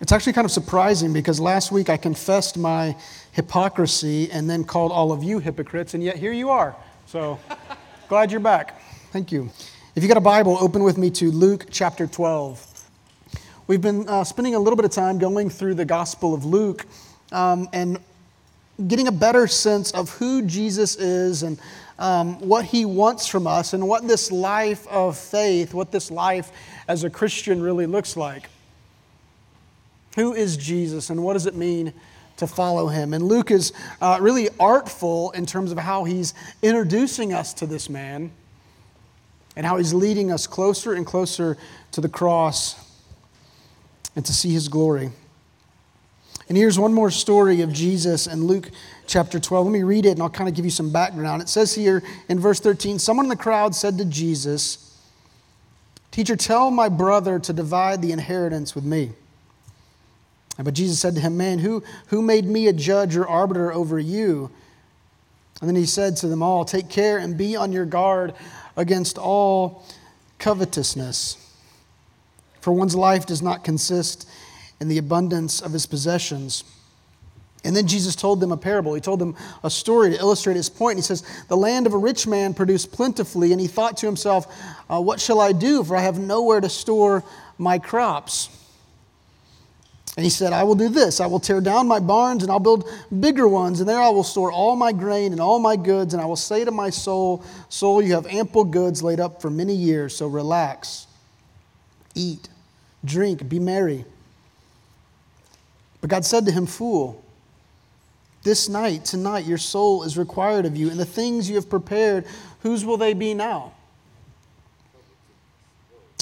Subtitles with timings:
[0.00, 2.96] It's actually kind of surprising because last week I confessed my
[3.32, 6.76] hypocrisy and then called all of you hypocrites, and yet here you are.
[7.06, 7.40] So
[8.08, 8.80] glad you're back.
[9.10, 9.50] Thank you.
[9.96, 12.64] If you got a Bible, open with me to Luke chapter 12.
[13.66, 16.86] We've been uh, spending a little bit of time going through the Gospel of Luke
[17.32, 17.98] um, and
[18.86, 21.58] getting a better sense of who Jesus is and
[21.98, 26.52] um, what he wants from us and what this life of faith, what this life
[26.86, 28.48] as a Christian really looks like.
[30.16, 31.92] Who is Jesus and what does it mean
[32.38, 33.14] to follow him?
[33.14, 37.88] And Luke is uh, really artful in terms of how he's introducing us to this
[37.88, 38.30] man
[39.56, 41.56] and how he's leading us closer and closer
[41.92, 42.76] to the cross
[44.16, 45.10] and to see his glory.
[46.48, 48.70] And here's one more story of Jesus in Luke
[49.06, 49.66] chapter 12.
[49.66, 51.42] Let me read it and I'll kind of give you some background.
[51.42, 54.96] It says here in verse 13 Someone in the crowd said to Jesus,
[56.10, 59.12] Teacher, tell my brother to divide the inheritance with me.
[60.62, 63.98] But Jesus said to him, Man, who, who made me a judge or arbiter over
[63.98, 64.50] you?
[65.60, 68.34] And then he said to them all, Take care and be on your guard
[68.76, 69.84] against all
[70.38, 71.44] covetousness.
[72.60, 74.28] For one's life does not consist
[74.80, 76.64] in the abundance of his possessions.
[77.64, 78.94] And then Jesus told them a parable.
[78.94, 80.98] He told them a story to illustrate his point.
[80.98, 84.52] He says, The land of a rich man produced plentifully, and he thought to himself,
[84.88, 85.82] uh, What shall I do?
[85.82, 87.24] For I have nowhere to store
[87.58, 88.48] my crops.
[90.18, 91.20] And he said, I will do this.
[91.20, 94.24] I will tear down my barns and I'll build bigger ones, and there I will
[94.24, 96.12] store all my grain and all my goods.
[96.12, 99.48] And I will say to my soul, Soul, you have ample goods laid up for
[99.48, 101.06] many years, so relax,
[102.16, 102.48] eat,
[103.04, 104.04] drink, be merry.
[106.00, 107.24] But God said to him, Fool,
[108.42, 112.26] this night, tonight, your soul is required of you, and the things you have prepared,
[112.62, 113.72] whose will they be now?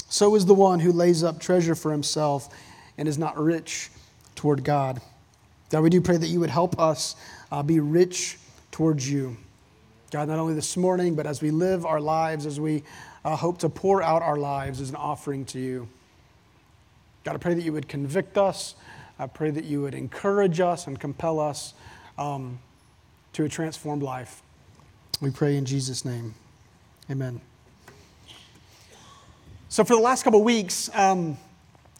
[0.07, 2.53] So is the one who lays up treasure for himself
[2.97, 3.89] and is not rich
[4.35, 5.01] toward God.
[5.69, 7.15] God, we do pray that you would help us
[7.51, 8.37] uh, be rich
[8.71, 9.37] towards you.
[10.11, 12.83] God, not only this morning, but as we live our lives, as we
[13.25, 15.87] uh, hope to pour out our lives as an offering to you.
[17.25, 18.75] God, I pray that you would convict us.
[19.19, 21.73] I pray that you would encourage us and compel us
[22.17, 22.59] um,
[23.33, 24.41] to a transformed life.
[25.19, 26.35] We pray in Jesus' name.
[27.11, 27.41] Amen.
[29.67, 31.37] So, for the last couple of weeks, um,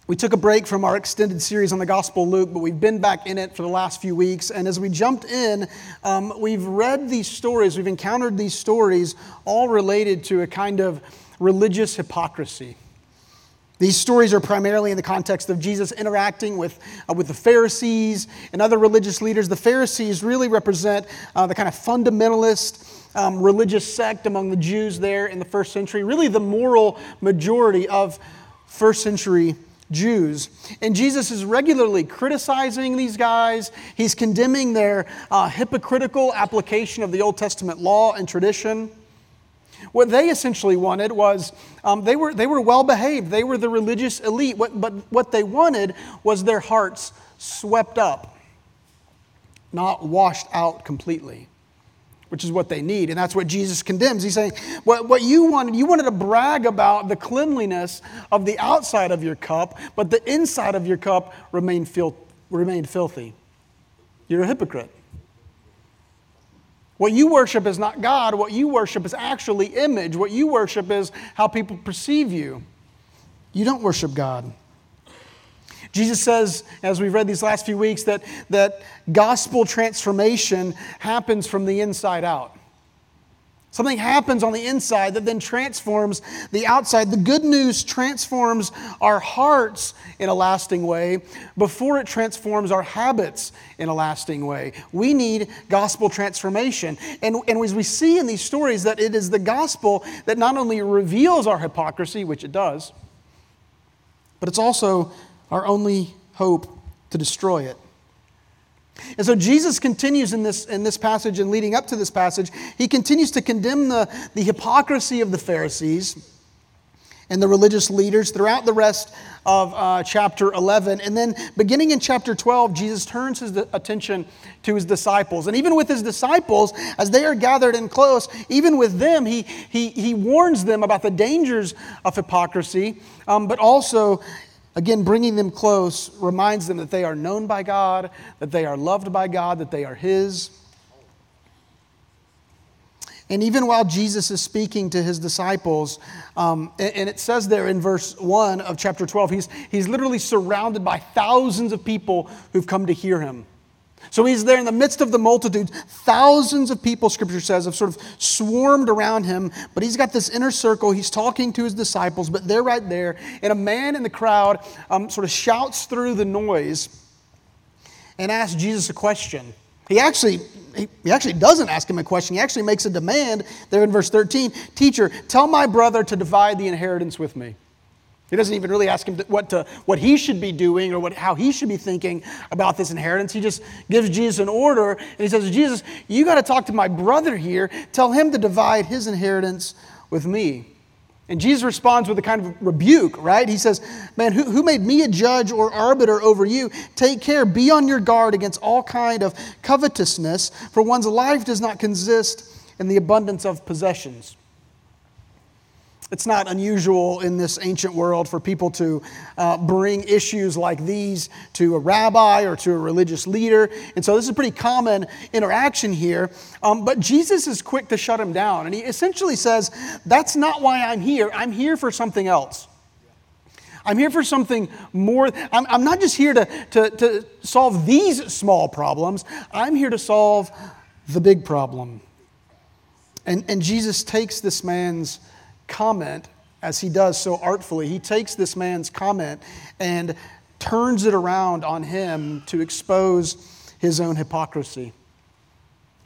[0.08, 2.80] we took a break from our extended series on the Gospel of Luke, but we've
[2.80, 4.52] been back in it for the last few weeks.
[4.52, 5.68] And as we jumped in,
[6.02, 11.02] um, we've read these stories, we've encountered these stories, all related to a kind of
[11.42, 12.78] religious hypocrisy.
[13.80, 16.80] These stories are primarily in the context of Jesus interacting with,
[17.10, 19.50] uh, with the Pharisees and other religious leaders.
[19.50, 25.00] The Pharisees really represent uh, the kind of fundamentalist um, religious sect among the Jews
[25.02, 28.18] there in the first century, really the moral majority of
[28.68, 29.56] first century
[29.92, 30.50] Jews.
[30.82, 33.72] And Jesus is regularly criticizing these guys.
[33.96, 38.90] He's condemning their uh, hypocritical application of the Old Testament law and tradition.
[39.92, 41.54] What they essentially wanted was
[41.84, 45.32] um, they were, they were well behaved, they were the religious elite, what, but what
[45.32, 45.94] they wanted
[46.24, 48.36] was their hearts swept up,
[49.72, 51.48] not washed out completely
[52.30, 53.10] which is what they need.
[53.10, 54.24] And that's what Jesus condemns.
[54.24, 54.52] He's saying,
[54.84, 58.02] what, what you wanted, you wanted to brag about the cleanliness
[58.32, 62.18] of the outside of your cup, but the inside of your cup remained, fil-
[62.50, 63.34] remained filthy.
[64.28, 64.92] You're a hypocrite.
[66.98, 68.36] What you worship is not God.
[68.36, 70.16] What you worship is actually image.
[70.16, 72.64] What you worship is how people perceive you.
[73.54, 74.52] You don't worship God.
[75.98, 78.82] Jesus says, as we've read these last few weeks, that, that
[79.12, 82.56] gospel transformation happens from the inside out.
[83.72, 86.22] Something happens on the inside that then transforms
[86.52, 87.12] the outside.
[87.12, 88.72] The good news transforms
[89.02, 91.20] our hearts in a lasting way
[91.58, 94.74] before it transforms our habits in a lasting way.
[94.92, 96.98] We need gospel transformation.
[97.22, 100.58] And, and as we see in these stories, that it is the gospel that not
[100.58, 102.94] only reveals our hypocrisy, which it does,
[104.40, 105.12] but it's also
[105.52, 106.68] our only hope
[107.10, 107.78] to destroy it.
[109.18, 112.52] And so Jesus continues in this, in this passage and leading up to this passage,
[112.78, 116.34] he continues to condemn the, the hypocrisy of the Pharisees
[117.30, 119.14] and the religious leaders throughout the rest
[119.46, 121.02] of uh, chapter 11.
[121.02, 124.26] And then beginning in chapter 12, Jesus turns his attention
[124.64, 125.48] to his disciples.
[125.48, 129.42] And even with his disciples, as they are gathered in close, even with them, he,
[129.42, 134.22] he, he warns them about the dangers of hypocrisy, um, but also
[134.78, 138.78] Again, bringing them close reminds them that they are known by God, that they are
[138.78, 140.52] loved by God, that they are His.
[143.28, 146.00] And even while Jesus is speaking to his disciples,
[146.38, 150.20] um, and, and, it says there in verse 1 of chapter 12, he's, he's literally
[150.20, 153.46] surrounded by thousands of people who've come to hear him.
[154.10, 155.70] So he's there in the midst of the multitude.
[155.70, 160.30] Thousands of people, scripture says, have sort of swarmed around him, but he's got this
[160.30, 160.92] inner circle.
[160.92, 163.18] He's talking to his disciples, but they're right there.
[163.42, 164.60] And a man in the crowd
[164.90, 166.90] um, sort of shouts through the noise
[168.18, 169.54] and asks Jesus a question.
[169.90, 170.40] He actually,
[171.04, 172.36] he actually doesn't ask him a question.
[172.36, 176.58] He actually makes a demand there in verse 13 Teacher, tell my brother to divide
[176.58, 177.56] the inheritance with me.
[178.30, 181.14] He doesn't even really ask him what, to, what he should be doing or what,
[181.14, 183.32] how he should be thinking about this inheritance.
[183.32, 186.74] He just gives Jesus an order and he says, Jesus, you got to talk to
[186.74, 187.70] my brother here.
[187.94, 189.76] Tell him to divide his inheritance
[190.10, 190.66] with me.
[191.30, 193.48] And Jesus responds with a kind of rebuke, right?
[193.48, 193.82] He says,
[194.16, 196.70] Man, who, who made me a judge or arbiter over you?
[196.96, 201.60] Take care, be on your guard against all kind of covetousness, for one's life does
[201.60, 204.38] not consist in the abundance of possessions.
[206.10, 209.02] It's not unusual in this ancient world for people to
[209.38, 213.70] uh, bring issues like these to a rabbi or to a religious leader.
[213.96, 216.32] And so this is a pretty common interaction here.
[216.64, 218.68] Um, but Jesus is quick to shut him down.
[218.68, 219.70] And he essentially says,
[220.06, 221.30] That's not why I'm here.
[221.34, 222.68] I'm here for something else.
[223.86, 225.30] I'm here for something more.
[225.52, 230.00] I'm, I'm not just here to, to, to solve these small problems, I'm here to
[230.00, 230.52] solve
[231.10, 232.00] the big problem.
[233.26, 235.20] And, and Jesus takes this man's
[235.68, 236.28] comment,
[236.62, 239.42] as he does so artfully, he takes this man's comment
[239.80, 240.16] and
[240.60, 244.94] turns it around on him to expose his own hypocrisy,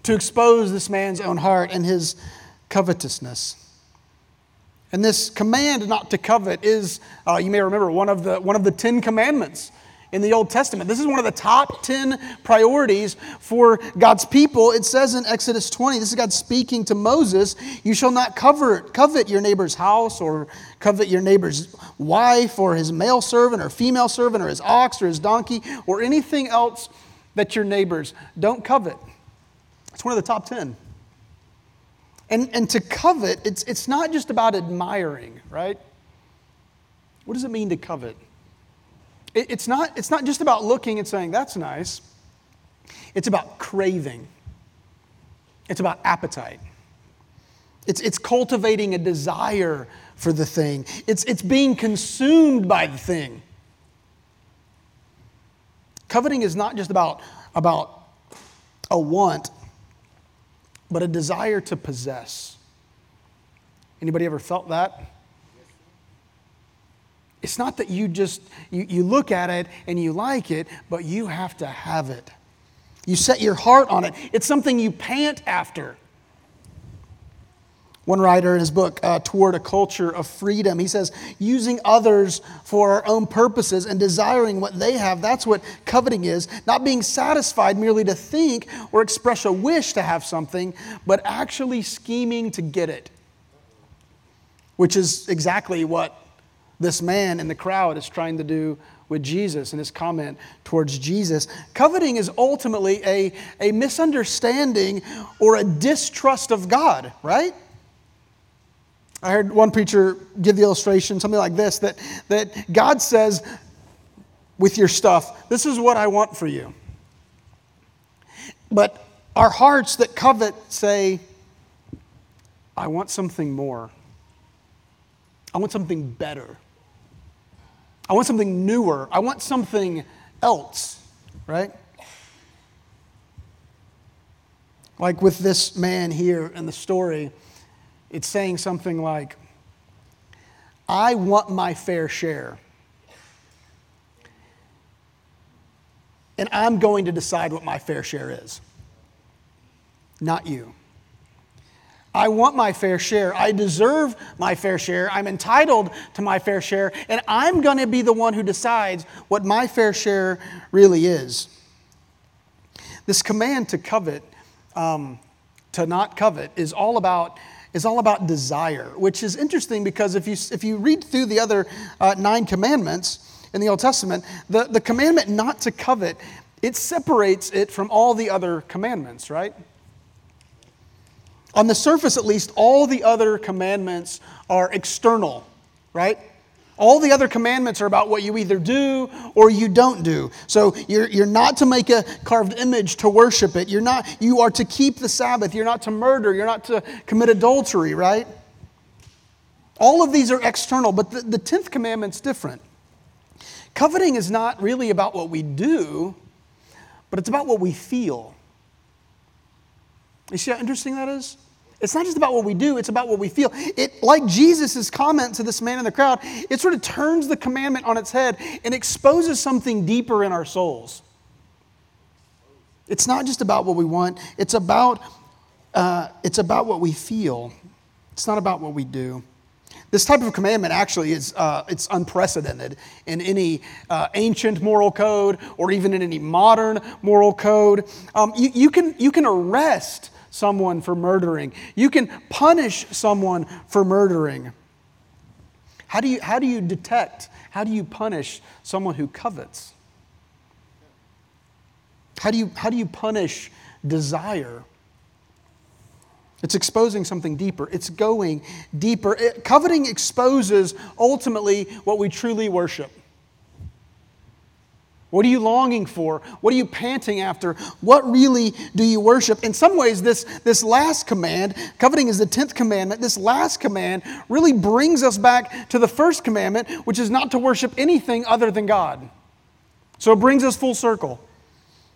[0.03, 2.15] to expose this man's own heart and his
[2.69, 3.55] covetousness.
[4.91, 8.57] And this command not to covet is, uh, you may remember, one of, the, one
[8.57, 9.71] of the Ten Commandments
[10.11, 10.87] in the Old Testament.
[10.87, 14.71] This is one of the top 10 priorities for God's people.
[14.71, 18.93] It says in Exodus 20, this is God speaking to Moses, you shall not covet,
[18.93, 20.47] covet your neighbor's house or
[20.79, 25.07] covet your neighbor's wife or his male servant or female servant or his ox or
[25.07, 26.89] his donkey or anything else
[27.35, 28.97] that your neighbors don't covet.
[29.93, 30.75] It's one of the top 10.
[32.29, 35.77] And, and to covet, it's, it's not just about admiring, right?
[37.25, 38.15] What does it mean to covet?
[39.33, 42.01] It's not, it's not just about looking and saying, that's nice.
[43.15, 44.27] It's about craving,
[45.69, 46.59] it's about appetite.
[47.87, 53.41] It's, it's cultivating a desire for the thing, it's, it's being consumed by the thing.
[56.07, 57.21] Coveting is not just about,
[57.55, 58.03] about
[58.91, 59.49] a want,
[60.91, 62.57] but a desire to possess.
[64.01, 65.20] Anybody ever felt that?
[67.41, 71.05] It's not that you just you, you look at it and you like it, but
[71.05, 72.29] you have to have it.
[73.05, 74.13] You set your heart on it.
[74.31, 75.97] It's something you pant after.
[78.05, 82.41] One writer in his book, uh, Toward a Culture of Freedom, he says, using others
[82.63, 86.47] for our own purposes and desiring what they have, that's what coveting is.
[86.65, 90.73] Not being satisfied merely to think or express a wish to have something,
[91.05, 93.11] but actually scheming to get it,
[94.77, 96.17] which is exactly what
[96.81, 98.77] this man in the crowd is trying to do
[99.09, 101.47] with Jesus and his comment towards Jesus.
[101.73, 105.01] Coveting is ultimately a, a misunderstanding
[105.39, 107.53] or a distrust of God, right?
[109.21, 111.97] I heard one preacher give the illustration, something like this that,
[112.29, 113.45] that God says,
[114.57, 116.73] with your stuff, this is what I want for you.
[118.71, 121.19] But our hearts that covet say,
[122.77, 123.89] I want something more.
[125.53, 126.57] I want something better.
[128.11, 129.07] I want something newer.
[129.09, 130.03] I want something
[130.43, 131.01] else,
[131.47, 131.71] right?
[134.99, 137.31] Like with this man here in the story,
[138.09, 139.37] it's saying something like,
[140.89, 142.59] I want my fair share.
[146.37, 148.59] And I'm going to decide what my fair share is,
[150.19, 150.73] not you.
[152.13, 153.33] I want my fair share.
[153.33, 155.09] I deserve my fair share.
[155.11, 156.91] I'm entitled to my fair share.
[157.07, 160.39] And I'm going to be the one who decides what my fair share
[160.71, 161.47] really is.
[163.05, 164.23] This command to covet,
[164.75, 165.19] um,
[165.71, 167.39] to not covet, is all about.
[167.73, 171.39] Is all about desire, which is interesting because if you, if you read through the
[171.39, 171.67] other
[172.01, 176.17] uh, nine commandments in the Old Testament, the, the commandment not to covet,
[176.61, 179.53] it separates it from all the other commandments, right?
[181.53, 185.45] On the surface, at least, all the other commandments are external,
[185.93, 186.17] right?
[186.77, 190.31] All the other commandments are about what you either do or you don't do.
[190.47, 193.69] So you're, you're not to make a carved image to worship it.
[193.69, 195.53] You're not, you are to keep the Sabbath.
[195.53, 196.33] You're not to murder.
[196.33, 198.25] You're not to commit adultery, right?
[199.79, 202.61] All of these are external, but the, the 10th commandment's different.
[203.73, 206.15] Coveting is not really about what we do,
[207.09, 208.33] but it's about what we feel.
[210.31, 211.37] You see how interesting that is?
[211.81, 213.49] It's not just about what we do, it's about what we feel.
[213.53, 217.35] It, like Jesus' comment to this man in the crowd, it sort of turns the
[217.35, 221.01] commandment on its head and exposes something deeper in our souls.
[222.87, 225.01] It's not just about what we want, it's about,
[225.73, 227.51] uh, it's about what we feel.
[228.13, 229.23] It's not about what we do.
[229.89, 235.37] This type of commandment actually is uh, it's unprecedented in any uh, ancient moral code
[235.57, 237.85] or even in any modern moral code.
[238.13, 241.53] Um, you, you, can, you can arrest someone for murdering.
[241.75, 244.53] You can punish someone for murdering.
[245.85, 249.73] How do you, how do you detect, how do you punish someone who covets?
[252.17, 253.51] How do you, how do you punish
[253.85, 254.63] desire?
[256.43, 257.69] It's exposing something deeper.
[257.71, 258.41] It's going
[258.77, 259.15] deeper.
[259.15, 262.91] It, coveting exposes ultimately what we truly worship.
[265.11, 266.19] What are you longing for?
[266.39, 267.53] What are you panting after?
[267.81, 269.43] What really do you worship?
[269.43, 274.03] In some ways, this, this last command, coveting is the 10th commandment, this last command
[274.29, 278.51] really brings us back to the first commandment, which is not to worship anything other
[278.51, 279.07] than God.
[279.99, 281.19] So it brings us full circle.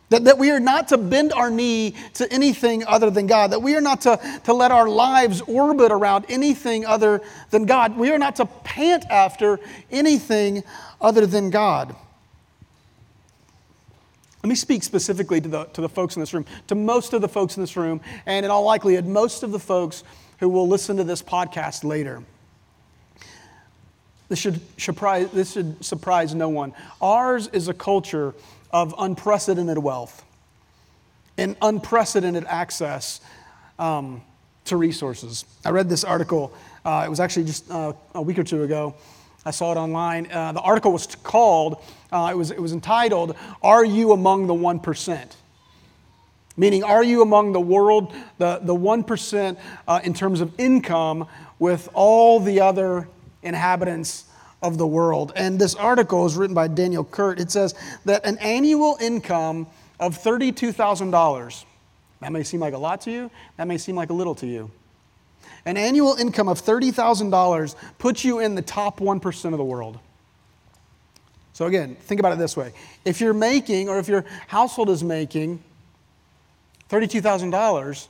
[0.09, 3.51] That, that we are not to bend our knee to anything other than God.
[3.51, 7.97] That we are not to, to let our lives orbit around anything other than God.
[7.97, 10.63] We are not to pant after anything
[11.01, 11.95] other than God.
[14.45, 17.21] Let me speak specifically to the, to the folks in this room, to most of
[17.23, 20.03] the folks in this room, and in all likelihood, most of the folks
[20.39, 22.21] who will listen to this podcast later.
[24.29, 26.73] This should, surprise, this should surprise no one.
[27.01, 28.35] Ours is a culture
[28.69, 30.23] of unprecedented wealth
[31.39, 33.21] and unprecedented access
[33.79, 34.21] um,
[34.65, 35.43] to resources.
[35.65, 36.53] I read this article,
[36.85, 38.93] uh, it was actually just uh, a week or two ago.
[39.45, 40.31] I saw it online.
[40.31, 44.53] Uh, the article was called, uh, it, was, it was entitled, Are You Among the
[44.53, 45.35] 1%?
[46.57, 51.27] Meaning, are you among the world, the, the 1% uh, in terms of income
[51.59, 53.09] with all the other
[53.43, 54.25] inhabitants
[54.61, 55.33] of the world.
[55.35, 57.39] And this article is written by Daniel Kurt.
[57.39, 57.75] It says
[58.05, 59.67] that an annual income
[59.99, 61.65] of $32,000,
[62.21, 64.47] that may seem like a lot to you, that may seem like a little to
[64.47, 64.71] you.
[65.65, 69.97] An annual income of $30,000 puts you in the top 1% of the world.
[71.53, 72.73] So, again, think about it this way.
[73.03, 75.63] If you're making, or if your household is making
[76.89, 78.07] $32,000,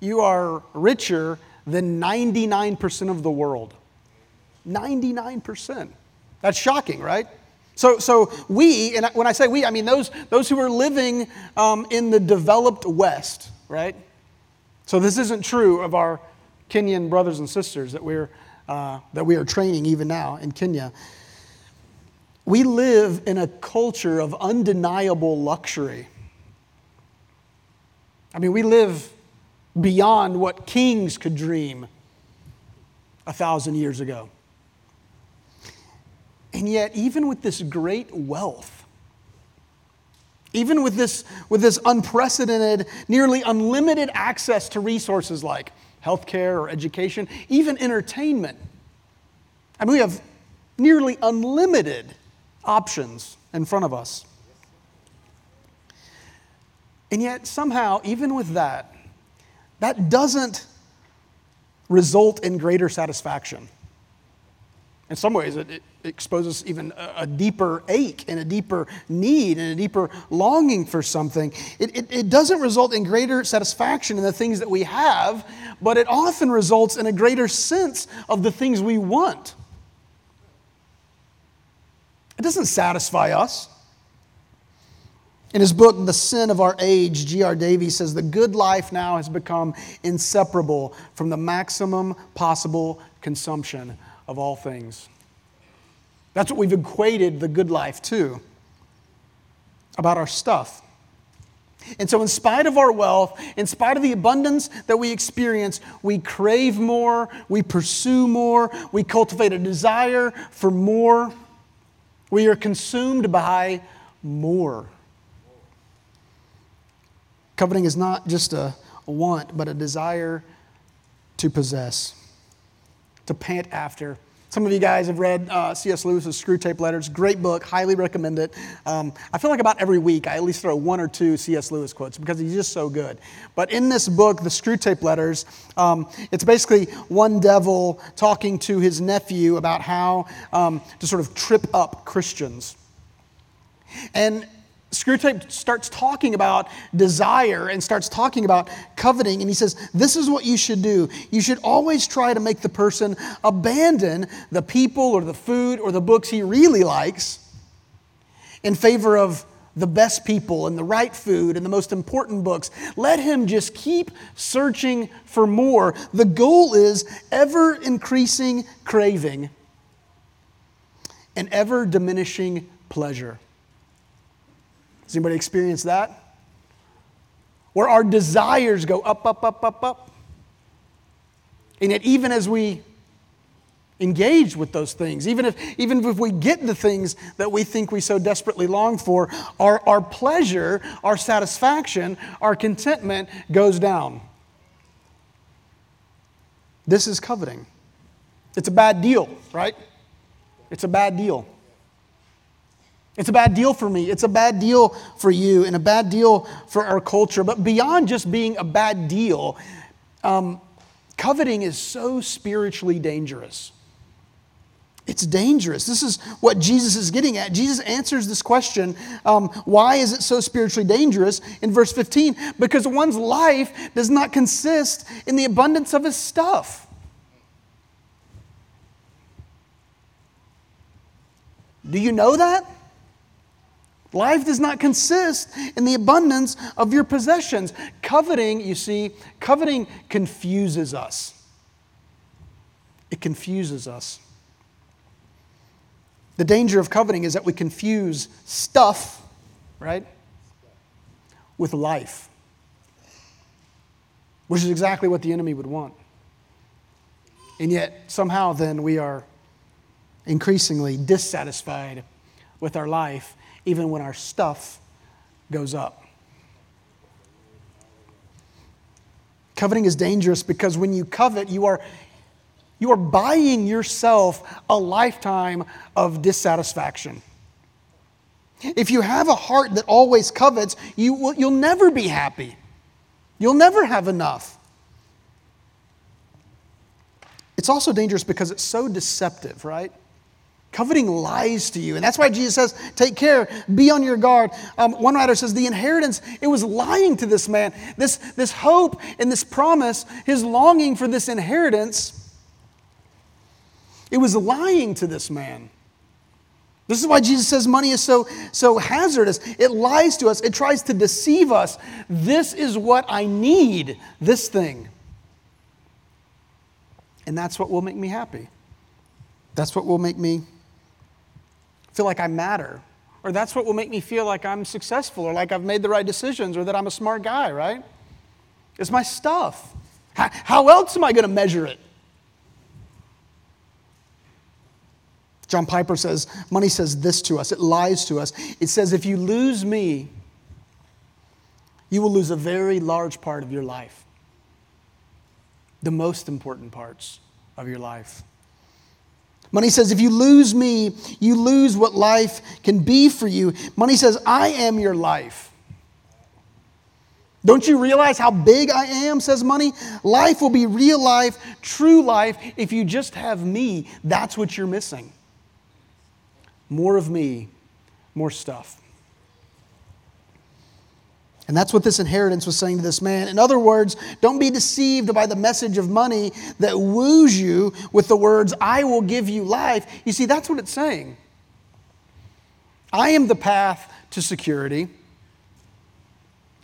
[0.00, 3.74] you are richer than 99% of the world.
[4.66, 5.90] 99%.
[6.40, 7.26] That's shocking, right?
[7.74, 11.28] So, so we, and when I say we, I mean those, those who are living
[11.56, 13.94] um, in the developed West, right?
[14.88, 16.18] So this isn't true of our
[16.70, 18.30] Kenyan brothers and sisters that we're,
[18.70, 20.94] uh, that we are training even now in Kenya.
[22.46, 26.08] We live in a culture of undeniable luxury.
[28.32, 29.12] I mean, we live
[29.78, 31.86] beyond what kings could dream
[33.26, 34.30] a thousand years ago.
[36.54, 38.77] And yet, even with this great wealth,
[40.58, 45.72] even with this, with this unprecedented, nearly unlimited access to resources like
[46.04, 48.58] healthcare or education, even entertainment,
[49.80, 50.20] I mean, we have
[50.76, 52.14] nearly unlimited
[52.64, 54.24] options in front of us.
[57.10, 58.94] And yet, somehow, even with that,
[59.80, 60.66] that doesn't
[61.88, 63.68] result in greater satisfaction.
[65.10, 69.56] In some ways, it, it exposes even a, a, deeper ache and a deeper need
[69.56, 71.52] and a deeper longing for something.
[71.78, 75.46] It, it, it doesn't result in greater satisfaction in the things that we have,
[75.80, 79.54] but it often results in a greater sense of the things we want.
[82.38, 83.68] It doesn't satisfy us.
[85.54, 87.56] In his book, The Sin of Our Age, D.R.
[87.56, 89.72] Davies says the good life now has become
[90.02, 93.96] inseparable from the maximum possible consumption
[94.28, 95.08] of all things.
[96.34, 98.40] That's what we've equated the good life to
[99.96, 100.82] about our stuff.
[101.98, 105.80] And so, in spite of our wealth, in spite of the abundance that we experience,
[106.02, 111.32] we crave more, we pursue more, we cultivate a desire for more.
[112.30, 113.80] We are consumed by
[114.22, 114.86] more.
[117.56, 118.74] Coveting is not just a
[119.06, 120.44] want, but a desire
[121.38, 122.17] to possess
[123.28, 124.18] to pant after,
[124.50, 126.06] Some of you guys have read uh, C.S.
[126.06, 127.10] Lewis's Screwtape Letters.
[127.10, 128.54] Great book, highly recommend it.
[128.86, 131.70] Um, I feel like about every week I at least throw one or two C.S.
[131.70, 133.18] Lewis quotes because he's just so good.
[133.54, 135.44] But in this book, The Screwtape Letters,
[135.76, 141.34] um, it's basically one devil talking to his nephew about how um, to sort of
[141.34, 142.78] trip up Christians.
[144.14, 144.46] And
[144.90, 150.30] Screwtape starts talking about desire and starts talking about coveting, and he says, This is
[150.30, 151.10] what you should do.
[151.30, 153.14] You should always try to make the person
[153.44, 157.38] abandon the people or the food or the books he really likes
[158.62, 159.44] in favor of
[159.76, 162.70] the best people and the right food and the most important books.
[162.96, 165.94] Let him just keep searching for more.
[166.14, 169.50] The goal is ever increasing craving
[171.36, 173.38] and ever diminishing pleasure.
[175.08, 176.36] Has anybody experienced that?
[177.72, 180.10] Where our desires go up, up, up, up, up.
[181.80, 182.82] And yet, even as we
[184.00, 187.90] engage with those things, even if, even if we get the things that we think
[187.90, 194.20] we so desperately long for, our, our pleasure, our satisfaction, our contentment goes down.
[196.86, 197.64] This is coveting.
[198.58, 199.74] It's a bad deal, right?
[200.70, 201.48] It's a bad deal.
[203.18, 204.10] It's a bad deal for me.
[204.10, 207.42] It's a bad deal for you, and a bad deal for our culture.
[207.42, 209.58] But beyond just being a bad deal,
[210.22, 210.60] um,
[211.16, 213.72] coveting is so spiritually dangerous.
[215.08, 215.84] It's dangerous.
[215.84, 217.52] This is what Jesus is getting at.
[217.52, 218.94] Jesus answers this question
[219.24, 222.36] um, why is it so spiritually dangerous in verse 15?
[222.60, 226.86] Because one's life does not consist in the abundance of his stuff.
[231.88, 232.64] Do you know that?
[234.12, 237.74] Life does not consist in the abundance of your possessions.
[238.02, 241.34] Coveting, you see, coveting confuses us.
[243.10, 244.18] It confuses us.
[246.36, 249.20] The danger of coveting is that we confuse stuff,
[249.80, 250.06] right,
[251.58, 252.28] with life,
[254.46, 255.94] which is exactly what the enemy would want.
[257.60, 259.24] And yet, somehow, then we are
[260.26, 262.04] increasingly dissatisfied
[262.60, 263.34] with our life
[263.68, 264.80] even when our stuff
[265.52, 266.02] goes up.
[269.56, 271.80] Coveting is dangerous because when you covet, you are,
[272.78, 277.20] you are buying yourself a lifetime of dissatisfaction.
[278.62, 282.56] If you have a heart that always covets, you will, you'll never be happy.
[283.38, 284.56] You'll never have enough.
[287.56, 289.92] It's also dangerous because it's so deceptive, right?
[290.70, 291.96] Coveting lies to you.
[291.96, 294.50] And that's why Jesus says, take care, be on your guard.
[294.76, 297.72] Um, one writer says, the inheritance, it was lying to this man.
[297.96, 302.14] This, this hope and this promise, his longing for this inheritance,
[304.10, 305.70] it was lying to this man.
[306.86, 309.40] This is why Jesus says money is so, so hazardous.
[309.58, 311.78] It lies to us, it tries to deceive us.
[312.08, 314.88] This is what I need, this thing.
[317.26, 318.48] And that's what will make me happy.
[319.54, 320.42] That's what will make me
[321.98, 322.80] feel like I matter.
[323.24, 325.88] Or that's what will make me feel like I'm successful or like I've made the
[325.88, 327.84] right decisions or that I'm a smart guy, right?
[328.78, 329.74] It's my stuff.
[330.14, 331.80] How, else am I going to measure it?
[335.48, 338.32] John Piper says, money says this to us, it lies to us.
[338.60, 340.08] It says, if you lose me,
[341.90, 344.04] you will lose a very large part of your life,
[345.82, 347.18] the most important parts
[347.56, 348.22] of your life.
[349.50, 353.54] Money says, if you lose me, you lose what life can be for you.
[353.76, 355.50] Money says, I am your life.
[357.44, 359.72] Don't you realize how big I am, says money?
[360.02, 363.88] Life will be real life, true life, if you just have me.
[364.04, 365.12] That's what you're missing.
[366.68, 367.48] More of me,
[368.14, 368.78] more stuff.
[371.48, 373.26] And that's what this inheritance was saying to this man.
[373.26, 378.06] In other words, don't be deceived by the message of money that woos you with
[378.06, 380.02] the words, I will give you life.
[380.04, 381.16] You see, that's what it's saying.
[382.92, 384.88] I am the path to security.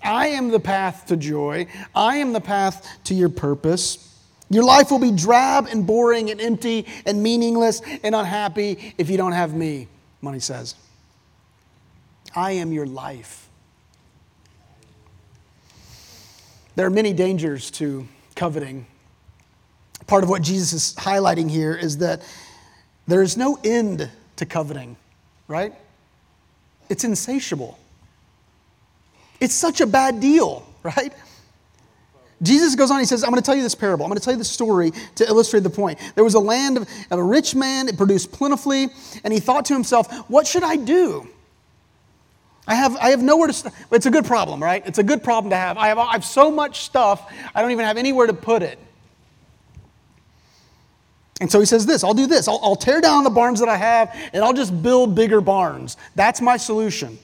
[0.02, 1.66] I am the path to joy.
[1.94, 4.10] I am the path to your purpose.
[4.50, 9.16] Your life will be drab and boring and empty and meaningless and unhappy if you
[9.16, 9.88] don't have me,
[10.20, 10.74] money says.
[12.36, 13.43] I am your life.
[16.76, 18.86] There are many dangers to coveting.
[20.06, 22.22] Part of what Jesus is highlighting here is that
[23.06, 24.96] there is no end to coveting,
[25.46, 25.72] right?
[26.88, 27.78] It's insatiable.
[29.40, 31.12] It's such a bad deal, right?
[32.42, 34.04] Jesus goes on, he says, I'm going to tell you this parable.
[34.04, 35.98] I'm going to tell you this story to illustrate the point.
[36.14, 38.88] There was a land of, of a rich man, it produced plentifully,
[39.22, 41.28] and he thought to himself, What should I do?
[42.66, 44.82] I have, I have nowhere to, st- it's a good problem, right?
[44.86, 45.76] It's a good problem to have.
[45.76, 48.78] I have, I have so much stuff, I don't even have anywhere to put it.
[51.40, 52.48] And so he says this I'll do this.
[52.48, 55.96] I'll, I'll tear down the barns that I have and I'll just build bigger barns.
[56.14, 57.18] That's my solution.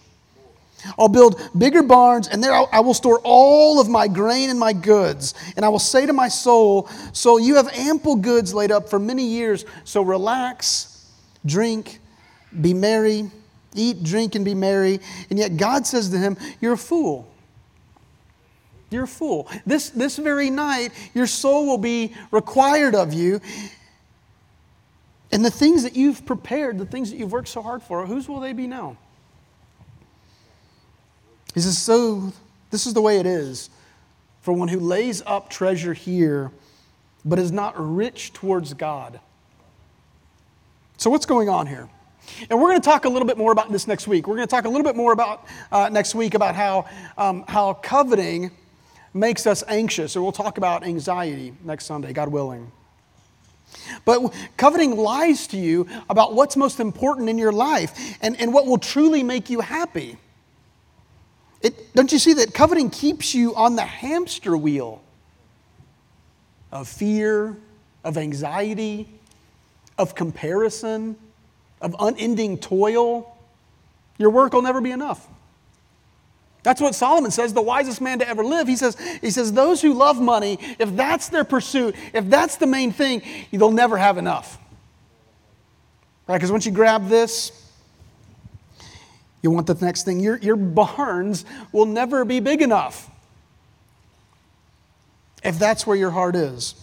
[0.98, 4.72] I'll build bigger barns, and there I will store all of my grain and my
[4.72, 5.34] goods.
[5.56, 8.98] And I will say to my soul, Soul, you have ample goods laid up for
[8.98, 11.06] many years, so relax,
[11.44, 12.00] drink,
[12.62, 13.30] be merry,
[13.74, 15.00] eat, drink, and be merry.
[15.28, 17.30] And yet God says to him, You're a fool.
[18.90, 19.48] You're a fool.
[19.64, 23.40] This, this very night, your soul will be required of you.
[25.32, 28.28] And the things that you've prepared, the things that you've worked so hard for, whose
[28.28, 28.96] will they be now?
[31.54, 32.32] He says, So
[32.70, 33.70] this is the way it is
[34.40, 36.50] for one who lays up treasure here,
[37.24, 39.20] but is not rich towards God.
[40.96, 41.88] So, what's going on here?
[42.48, 44.26] And we're going to talk a little bit more about this next week.
[44.26, 46.86] We're going to talk a little bit more about uh, next week about how,
[47.18, 48.50] um, how coveting
[49.14, 50.12] makes us anxious.
[50.12, 52.70] So we'll talk about anxiety next Sunday, God willing.
[54.04, 58.66] But coveting lies to you about what's most important in your life and, and what
[58.66, 60.16] will truly make you happy.
[61.62, 65.02] It, don't you see that coveting keeps you on the hamster wheel
[66.72, 67.56] of fear,
[68.04, 69.08] of anxiety,
[69.98, 71.16] of comparison,
[71.80, 73.36] of unending toil?
[74.18, 75.26] Your work will never be enough.
[76.62, 78.68] That's what Solomon says, the wisest man to ever live.
[78.68, 82.66] He says, he says, those who love money, if that's their pursuit, if that's the
[82.66, 84.58] main thing, they'll never have enough.
[86.26, 86.36] Right?
[86.36, 87.50] Because once you grab this,
[89.42, 90.20] you want the next thing.
[90.20, 93.10] Your, your barns will never be big enough
[95.42, 96.74] if that's where your heart is.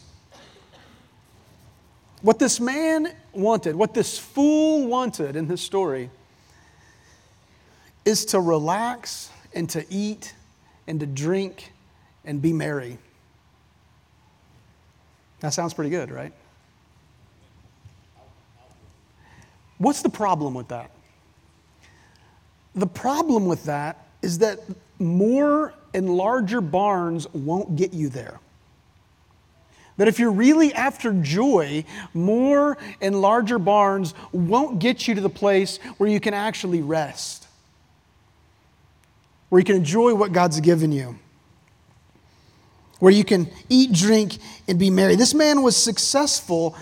[2.28, 6.10] What this man wanted, what this fool wanted in this story,
[8.04, 10.36] is to relax and to eat
[10.88, 11.72] and to drink
[12.26, 12.98] and be merry.
[15.40, 16.34] That sounds pretty good, right?
[19.78, 20.92] What's the problem with that?
[22.76, 24.60] The problem with that is that
[25.00, 28.42] more and larger barns won't get you there.
[29.98, 31.84] That if you're really after joy,
[32.14, 37.48] more and larger barns won't get you to the place where you can actually rest,
[39.50, 41.18] where you can enjoy what God's given you,
[43.00, 45.16] where you can eat, drink, and be merry.
[45.16, 46.76] This man was successful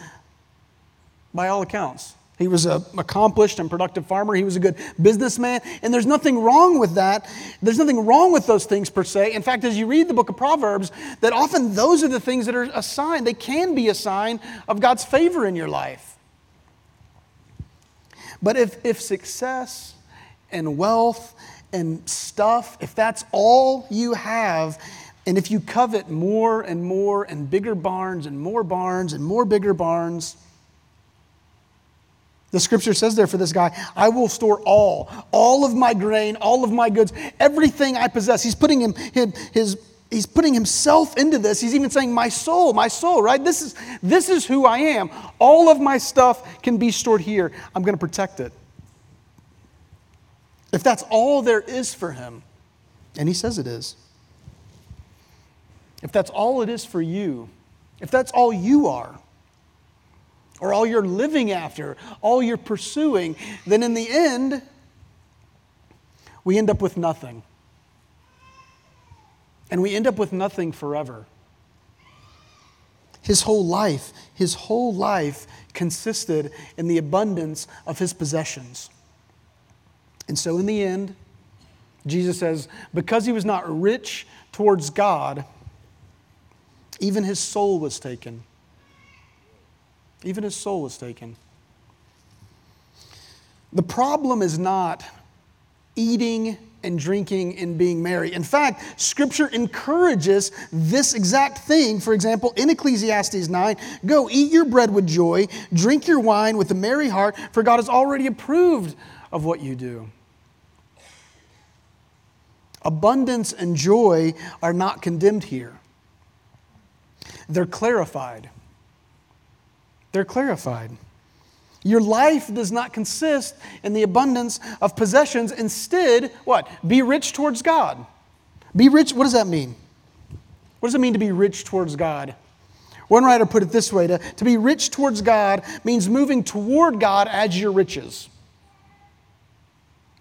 [1.34, 2.15] by all accounts.
[2.38, 4.34] He was an accomplished and productive farmer.
[4.34, 5.62] He was a good businessman.
[5.82, 7.30] And there's nothing wrong with that.
[7.62, 9.34] There's nothing wrong with those things per se.
[9.34, 12.45] In fact, as you read the book of Proverbs, that often those are the things
[12.48, 13.24] that are a sign.
[13.24, 16.17] They can be a sign of God's favor in your life.
[18.41, 19.95] But if, if success
[20.52, 21.34] and wealth
[21.71, 24.78] and stuff, if that's all you have,
[25.26, 29.45] and if you covet more and more and bigger barns and more barns and more
[29.45, 30.36] bigger barns,
[32.56, 36.38] the scripture says there for this guy, I will store all, all of my grain,
[36.38, 38.41] all of my goods, everything I possess.
[38.41, 39.78] He's putting him, his, his
[40.10, 41.60] he's putting himself into this.
[41.60, 43.44] He's even saying, My soul, my soul, right?
[43.44, 45.10] This is, this is who I am.
[45.38, 47.52] All of my stuff can be stored here.
[47.76, 48.54] I'm going to protect it.
[50.72, 52.41] If that's all there is for him,
[53.18, 53.98] and he says it is,
[56.02, 57.50] if that's all it is for you,
[58.00, 59.20] if that's all you are,
[60.60, 63.36] or all you're living after, all you're pursuing,
[63.68, 64.62] then in the end,
[66.44, 67.44] we end up with nothing.
[69.70, 71.26] And we end up with nothing forever.
[73.22, 78.89] His whole life, his whole life consisted in the abundance of his possessions.
[80.28, 81.15] And so, in the end,
[82.06, 85.44] Jesus says, because he was not rich towards God,
[87.00, 88.44] even his soul was taken.
[90.25, 91.38] Even his soul was taken.
[93.71, 95.05] The problem is not
[95.95, 98.33] eating and drinking and being merry.
[98.33, 101.99] In fact, Scripture encourages this exact thing.
[101.99, 106.71] For example, in Ecclesiastes 9, go eat your bread with joy, drink your wine with
[106.71, 108.95] a merry heart, for God has already approved
[109.31, 110.09] of what you do.
[112.81, 115.79] Abundance and joy are not condemned here,
[117.47, 118.49] they're clarified.
[120.15, 120.91] They're clarified.
[121.84, 125.51] Your life does not consist in the abundance of possessions.
[125.51, 126.69] Instead, what?
[126.88, 128.06] Be rich towards God.
[128.73, 129.75] Be rich, what does that mean?
[130.80, 132.34] What does it mean to be rich towards God?
[133.10, 137.01] One writer put it this way to, to be rich towards God means moving toward
[137.01, 138.30] God as your riches.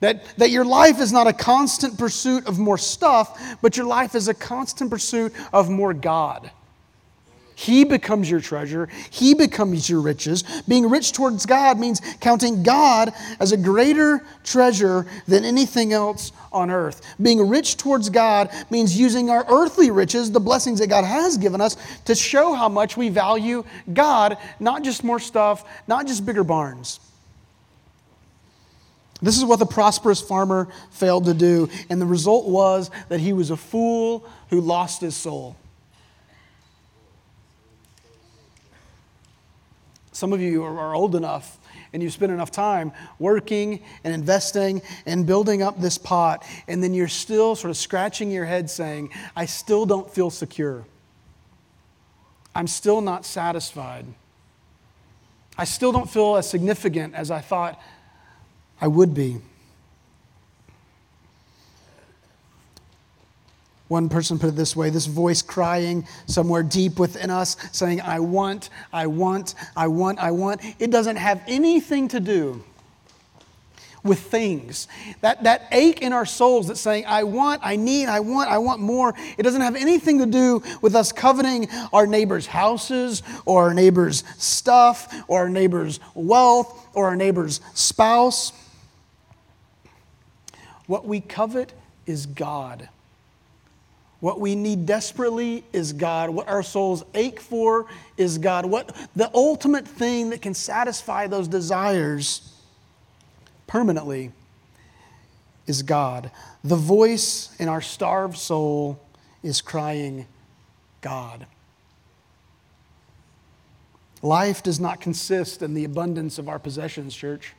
[0.00, 4.16] That, that your life is not a constant pursuit of more stuff, but your life
[4.16, 6.50] is a constant pursuit of more God.
[7.54, 8.88] He becomes your treasure.
[9.10, 10.42] He becomes your riches.
[10.66, 16.70] Being rich towards God means counting God as a greater treasure than anything else on
[16.70, 17.02] earth.
[17.20, 21.60] Being rich towards God means using our earthly riches, the blessings that God has given
[21.60, 26.44] us, to show how much we value God, not just more stuff, not just bigger
[26.44, 27.00] barns.
[29.22, 33.32] This is what the prosperous farmer failed to do, and the result was that he
[33.32, 35.56] was a fool who lost his soul.
[40.14, 41.58] Some of you are old enough
[41.92, 46.94] and you've spent enough time working and investing and building up this pot, and then
[46.94, 50.84] you're still sort of scratching your head saying, I still don't feel secure.
[52.54, 54.06] I'm still not satisfied.
[55.58, 57.80] I still don't feel as significant as I thought
[58.80, 59.38] I would be.
[63.88, 68.20] One person put it this way this voice crying somewhere deep within us, saying, I
[68.20, 70.62] want, I want, I want, I want.
[70.78, 72.64] It doesn't have anything to do
[74.04, 74.86] with things.
[75.22, 78.58] That, that ache in our souls that's saying, I want, I need, I want, I
[78.58, 83.64] want more, it doesn't have anything to do with us coveting our neighbor's houses or
[83.64, 88.52] our neighbor's stuff or our neighbor's wealth or our neighbor's spouse.
[90.86, 91.72] What we covet
[92.06, 92.90] is God.
[94.24, 96.30] What we need desperately is God.
[96.30, 97.84] What our souls ache for
[98.16, 98.64] is God.
[98.64, 102.50] What the ultimate thing that can satisfy those desires
[103.66, 104.32] permanently
[105.66, 106.30] is God.
[106.62, 108.98] The voice in our starved soul
[109.42, 110.26] is crying,
[111.02, 111.44] God.
[114.22, 117.52] Life does not consist in the abundance of our possessions, church.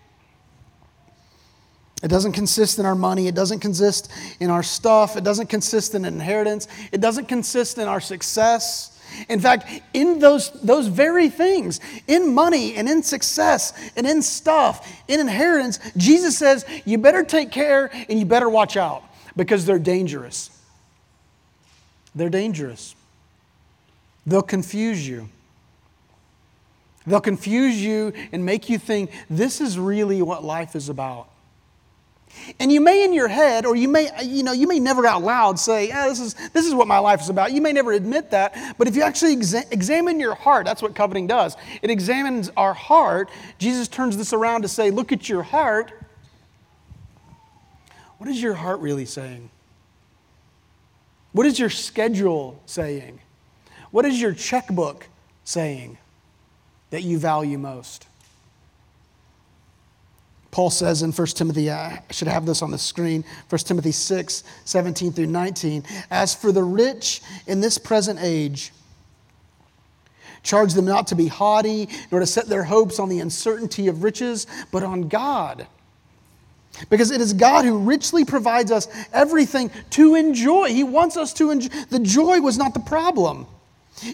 [2.03, 3.27] It doesn't consist in our money.
[3.27, 5.15] It doesn't consist in our stuff.
[5.15, 6.67] It doesn't consist in inheritance.
[6.91, 8.91] It doesn't consist in our success.
[9.29, 15.03] In fact, in those, those very things, in money and in success and in stuff,
[15.08, 19.03] in inheritance, Jesus says, you better take care and you better watch out
[19.36, 20.49] because they're dangerous.
[22.13, 22.95] They're dangerous.
[24.25, 25.29] They'll confuse you.
[27.08, 31.29] They'll confuse you and make you think this is really what life is about.
[32.60, 35.24] And you may in your head, or you may, you know, you may never out
[35.24, 37.52] loud say, yeah, this, is, this is what my life is about.
[37.52, 40.95] You may never admit that, but if you actually exa- examine your heart, that's what
[40.95, 41.58] coveting does.
[41.82, 43.30] It examines our heart.
[43.58, 45.91] Jesus turns this around to say, look at your heart.
[48.17, 49.50] What is your heart really saying?
[51.32, 53.19] What is your schedule saying?
[53.91, 55.08] What is your checkbook
[55.43, 55.98] saying
[56.91, 58.08] that you value most?
[60.56, 64.44] Paul says in 1 Timothy, I should have this on the screen, 1 Timothy 6,
[64.63, 65.84] 17 through 19.
[66.10, 68.72] As for the rich in this present age,
[70.44, 74.02] charge them not to be haughty, nor to set their hopes on the uncertainty of
[74.02, 75.68] riches, but on God.
[76.89, 80.70] Because it is God who richly provides us everything to enjoy.
[80.70, 81.68] He wants us to enjoy.
[81.89, 83.46] The joy was not the problem.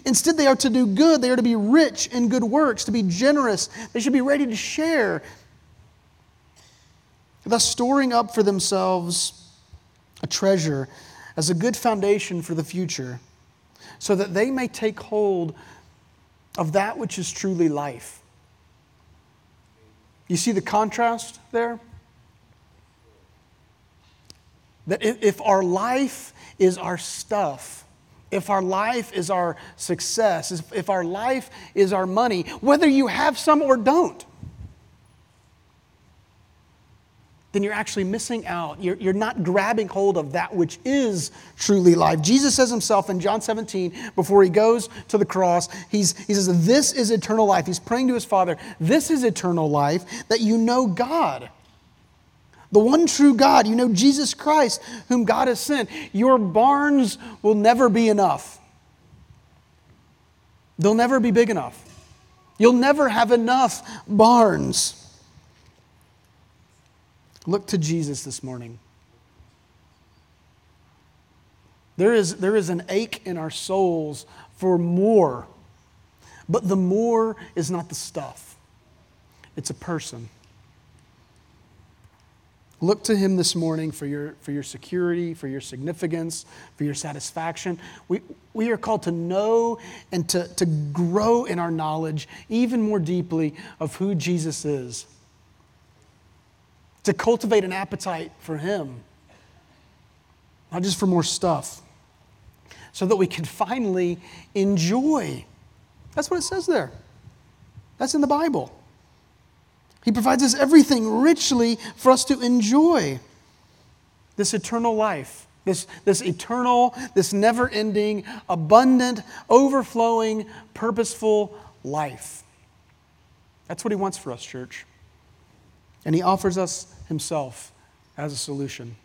[0.04, 1.22] Instead, they are to do good.
[1.22, 3.68] They are to be rich in good works, to be generous.
[3.92, 5.22] They should be ready to share
[7.44, 9.48] thus storing up for themselves
[10.22, 10.88] a treasure
[11.36, 13.18] as a good foundation for the future,
[13.98, 15.54] so that they may take hold
[16.58, 18.20] of that which is truly life.
[20.28, 21.80] You see the contrast there?
[24.86, 27.84] That if our life is our stuff,
[28.30, 33.38] if our life is our success, if our life is our money, whether you have
[33.38, 34.24] some or don't,
[37.52, 38.82] then you're actually missing out.
[38.82, 42.22] You're, you're not grabbing hold of that which is truly life.
[42.22, 46.66] Jesus says himself in John 17, before he goes to the cross, he's, he says,
[46.66, 47.66] This is eternal life.
[47.66, 51.50] He's praying to his Father, This is eternal life, that you know God.
[52.72, 55.90] The one true God, you know Jesus Christ, whom God has sent.
[56.12, 58.58] Your barns will never be enough.
[60.78, 61.78] They'll never be big enough.
[62.56, 65.01] You'll never have enough barns.
[67.46, 68.78] Look to Jesus this morning.
[71.96, 74.26] There is, there is an ache in our souls
[74.56, 75.46] for more,
[76.48, 78.56] but the more is not the stuff,
[79.56, 80.28] it's a person.
[82.80, 86.94] Look to Him this morning for your, for your security, for your significance, for your
[86.94, 87.78] satisfaction.
[88.08, 88.22] We,
[88.54, 89.78] we are called to know
[90.10, 95.06] and to, to grow in our knowledge even more deeply of who Jesus is,
[97.04, 99.02] to cultivate an appetite for Him,
[100.70, 101.80] not just for more stuff,
[102.92, 104.18] so that we can finally
[104.54, 105.44] enjoy.
[106.14, 106.92] That's what it says there.
[107.98, 108.72] That's in the Bible.
[110.04, 113.20] He provides us everything richly for us to enjoy
[114.36, 122.42] this eternal life, this, this eternal, this never ending, abundant, overflowing, purposeful life.
[123.68, 124.84] That's what He wants for us, church.
[126.04, 127.72] And He offers us Himself
[128.16, 128.96] as a solution.